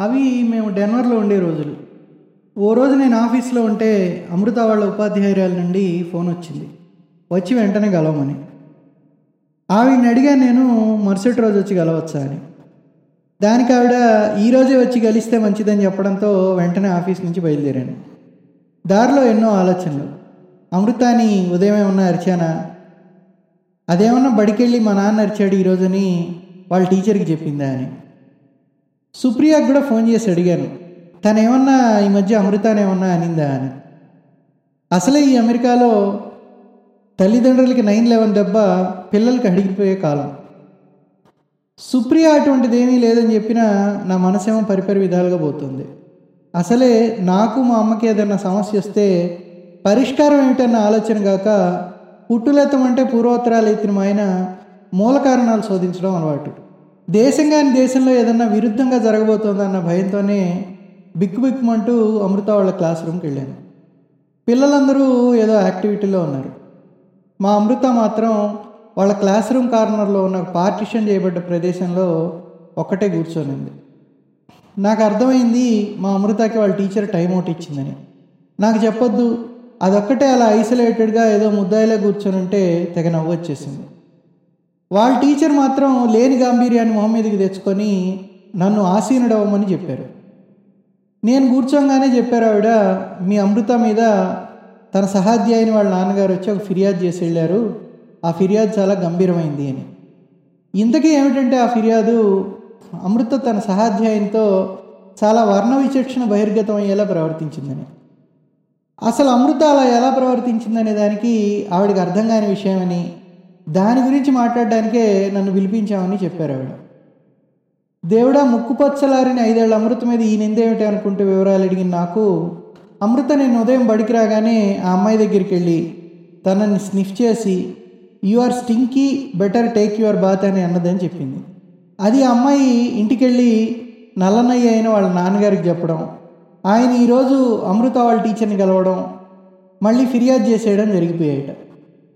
[0.00, 1.76] అవి మేము డెన్వర్లో ఉండే రోజులు.
[2.58, 3.90] ఓ రోజు నేను ఆఫీస్లో ఉంటే
[4.30, 6.68] అమృత వాళ్ళ ఉపాధ్యాయురాల నుండి ఫోన్ వచ్చింది.
[7.32, 8.34] వచ్చి వెంటనే గలవమని
[9.70, 12.38] ఆవిడని అడిగాను నేను మరుసటి రోజు వచ్చి గలవచ్చా అని.
[13.42, 13.92] దానికి ఆవిడ
[14.40, 17.96] ఈరోజే వచ్చి గలిస్తే మంచిదని చెప్పడంతో వెంటనే ఆఫీస్ నుంచి బయలుదేరాను.
[18.86, 20.08] దారిలో ఎన్నో ఆలోచనలు.
[20.72, 22.66] అమృతాని ఉదయం ఏమన్నా అరిచానా?
[23.88, 26.36] అదేమన్నా బడికెళ్ళి మా నాన్న అరిచాడు ఈరోజని
[26.72, 27.90] వాళ్ళ టీచర్కి చెప్పిందా అని.
[29.14, 30.66] సుప్రియాకి కూడా ఫోన్ చేసి అడిగాను
[31.24, 33.50] తను ఏమన్నా ఈ మధ్య అమృతాన్ని ఏమన్నా అనిందా?
[33.50, 33.70] అని.
[34.92, 36.20] అసలే ఈ అమెరికాలో
[37.20, 38.54] తల్లిదండ్రులకి నైన్ లెవెన్ దెబ్బ
[39.12, 40.32] పిల్లలకి అడిగిపోయే కాలం.
[41.78, 43.64] సుప్రియ అటువంటిది ఏమీ లేదని చెప్పినా
[44.06, 45.86] నా మనసేమో పరిపరి విధాలుగా పోతుంది.
[46.54, 49.38] అసలే నాకు మా అమ్మకి ఏదైనా సమస్య వస్తే
[49.86, 51.82] పరిష్కారం ఏమిటన్న ఆలోచన కాక
[52.32, 54.54] పుట్టులెత్తమంటే పూర్వోత్తరాలు ఎత్తిన మా ఆయన
[54.94, 56.69] మూల కారణాలు శోధించడం అలవాటు.
[57.10, 60.66] దేశం కాని దేశంలో ఏదన్నా విరుద్ధంగా జరగబోతోందన్న భయంతోనే
[61.16, 63.54] బిక్కు బిక్కుమంటూ అమృత వాళ్ళ క్లాస్ రూమ్కి వెళ్ళాను.
[64.48, 66.50] పిల్లలందరూ ఏదో యాక్టివిటీలో ఉన్నారు.
[67.40, 68.58] మా అమృత మాత్రం
[68.98, 72.42] వాళ్ళ క్లాస్ రూమ్ కార్నర్లో ఉన్న పార్టిషన్ చేయబడ్డ ప్రదేశంలో
[72.78, 73.70] ఒక్కటే కూర్చొనింది.
[74.78, 77.96] నాకు అర్థమైంది మా అమృతకి వాళ్ళ టీచర్ టైం అవుట్ ఇచ్చిందని.
[78.60, 79.44] నాకు చెప్పొద్దు
[79.82, 83.82] అదొక్కటే అలా ఐసోలేటెడ్గా ఏదో ముద్దాయిలా కూర్చొని ఉంటే తెగ నవ్వు వచ్చేసింది.
[84.92, 88.20] వాళ్ళ టీచర్ మాత్రం లేని గాంభీర్యాన్ని మొహం మీదకి తెచ్చుకొని
[88.56, 90.04] నన్ను ఆసీనుడవ్వమని చెప్పారు.
[91.24, 92.68] నేను కూర్చోగానే చెప్పారు ఆవిడ
[93.24, 93.96] మీ అమృత మీద
[94.94, 97.80] తన సహాధ్యాయుని వాళ్ళ నాన్నగారు వచ్చి ఒక ఫిర్యాదు చేసి వెళ్ళారు.
[98.24, 99.84] ఆ ఫిర్యాదు చాలా గంభీరమైంది అని.
[100.80, 102.50] ఇంతకీ ఏమిటంటే ఆ ఫిర్యాదు
[103.02, 104.78] అమృత తన సహాధ్యాయునితో
[105.24, 107.84] చాలా వర్ణ విచక్షణ బహిర్గతం అయ్యేలా ప్రవర్తించిందని.
[109.06, 113.12] అసలు అమృత అలా ఎలా ప్రవర్తించిందనే దానికి ఆవిడకి అర్థం కాని విషయమని
[113.70, 116.68] దాని గురించి మాట్లాడడానికే నన్ను పిలిపించామని చెప్పారు ఆవిడ.
[118.04, 122.56] దేవుడా ముక్కుపచ్చలారిని ఐదేళ్ళ ఐదేళ్ళ అమృత మీద ఈ నిందేమిటి అనుకుంటూ వివరాలు అడిగిన నాకు
[123.02, 125.94] అమృత నేను ఉదయం బడికి రాగానే ఆ అమ్మాయి దగ్గరికి వెళ్ళి
[126.46, 127.74] తనని స్నిఫ్ చేసి
[128.24, 131.40] you are stinky better take your bath అని అన్నదని చెప్పింది.
[132.00, 132.68] అది ఆ అమ్మాయి
[133.00, 133.76] ఇంటికెళ్ళి
[134.18, 136.08] నల్లనయ్య అయిన వాళ్ళ నాన్నగారికి చెప్పడం
[136.66, 139.04] ఆయన ఈరోజు అమృత వాళ్ళ టీచర్ని కలవడం
[139.82, 141.69] మళ్ళీ ఫిర్యాదు చేసేయడం జరిగిపోయాయట.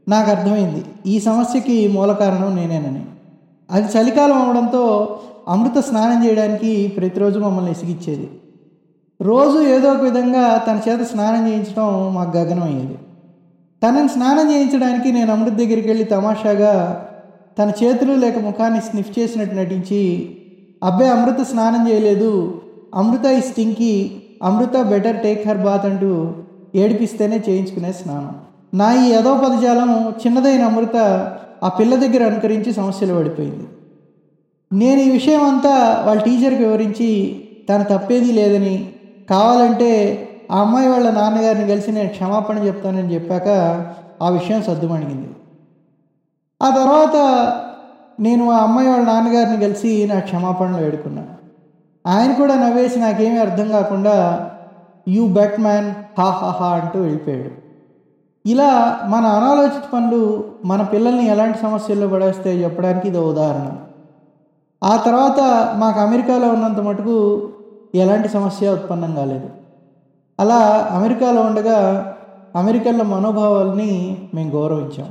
[0.09, 0.85] నాకు అర్థమైంది.
[1.07, 3.05] ఈ సమస్యకి మూల కారణం నేనేనని.
[3.71, 8.31] అది చలికాలం అవడంతో అమృత స్నానం చేయడానికి ప్రతిరోజు మమ్మల్ని ఇసిగిచ్చేది.
[9.21, 12.99] రోజు ఏదో ఒక విధంగా తన చేత స్నానం చేయించడం మాకు గగనం అయ్యేది
[13.83, 17.07] తనని స్నానం చేయించడానికి నేను అమృత దగ్గరికి వెళ్ళి తమాషాగా
[17.59, 20.37] తన చేతులు లేక ముఖాన్ని స్నిఫ్ చేసినట్టు నటించి
[20.83, 22.61] అబ్బాయి అమృత స్నానం చేయలేదు.
[22.95, 26.33] అమృత ఈ stinky Amrutha better take her bath అంటూ
[26.75, 28.35] ఏడిపిస్తేనే చేయించుకునే స్నానం.
[28.75, 30.97] నా ఈ యదో పదజాలం చిన్నదైన అమృత
[31.63, 33.67] ఆ పిల్ల దగ్గర అనుకరించి సమస్యలు పడిపోయింది.
[34.73, 38.93] నేను ఈ విషయం అంతా వాళ్ళ టీచర్కి వివరించి తను తప్పేది లేదని
[39.31, 39.91] కావాలంటే
[40.51, 43.49] ఆ అమ్మాయి వాళ్ళ నాన్నగారిని కలిసి నేను క్షమాపణ చెప్తానని చెప్పాక
[44.23, 45.29] ఆ విషయం సర్దుమణిగింది.
[46.63, 47.17] ఆ తర్వాత
[48.21, 51.35] నేను ఆ అమ్మాయి వాళ్ళ నాన్నగారిని కలిసి నా క్షమాపణలు వేడుకున్నాను.
[52.07, 54.47] ఆయన కూడా నవ్వేసి నాకేమీ అర్థం కాకుండా
[55.09, 57.64] యూ బెట్ మ్యాన్ హా హా హా అంటూ వెళ్ళిపోయాడు.
[58.47, 63.73] ఇలా మన అనాలోచిత పనులు మన పిల్లల్ని ఎలాంటి సమస్యల్లో పడేస్తాయో చెప్పడానికి ఇది ఉదాహరణ.
[64.85, 65.41] ఆ తర్వాత
[65.77, 67.49] మాకు అమెరికాలో ఉన్నంత మటుకు
[67.95, 69.51] ఎలాంటి సమస్య ఉత్పన్నం కాలేదు.
[70.41, 71.79] అలా అమెరికాలో ఉండగా
[72.57, 75.11] అమెరికన్ల మనోభావాల్ని మేము గౌరవించాం.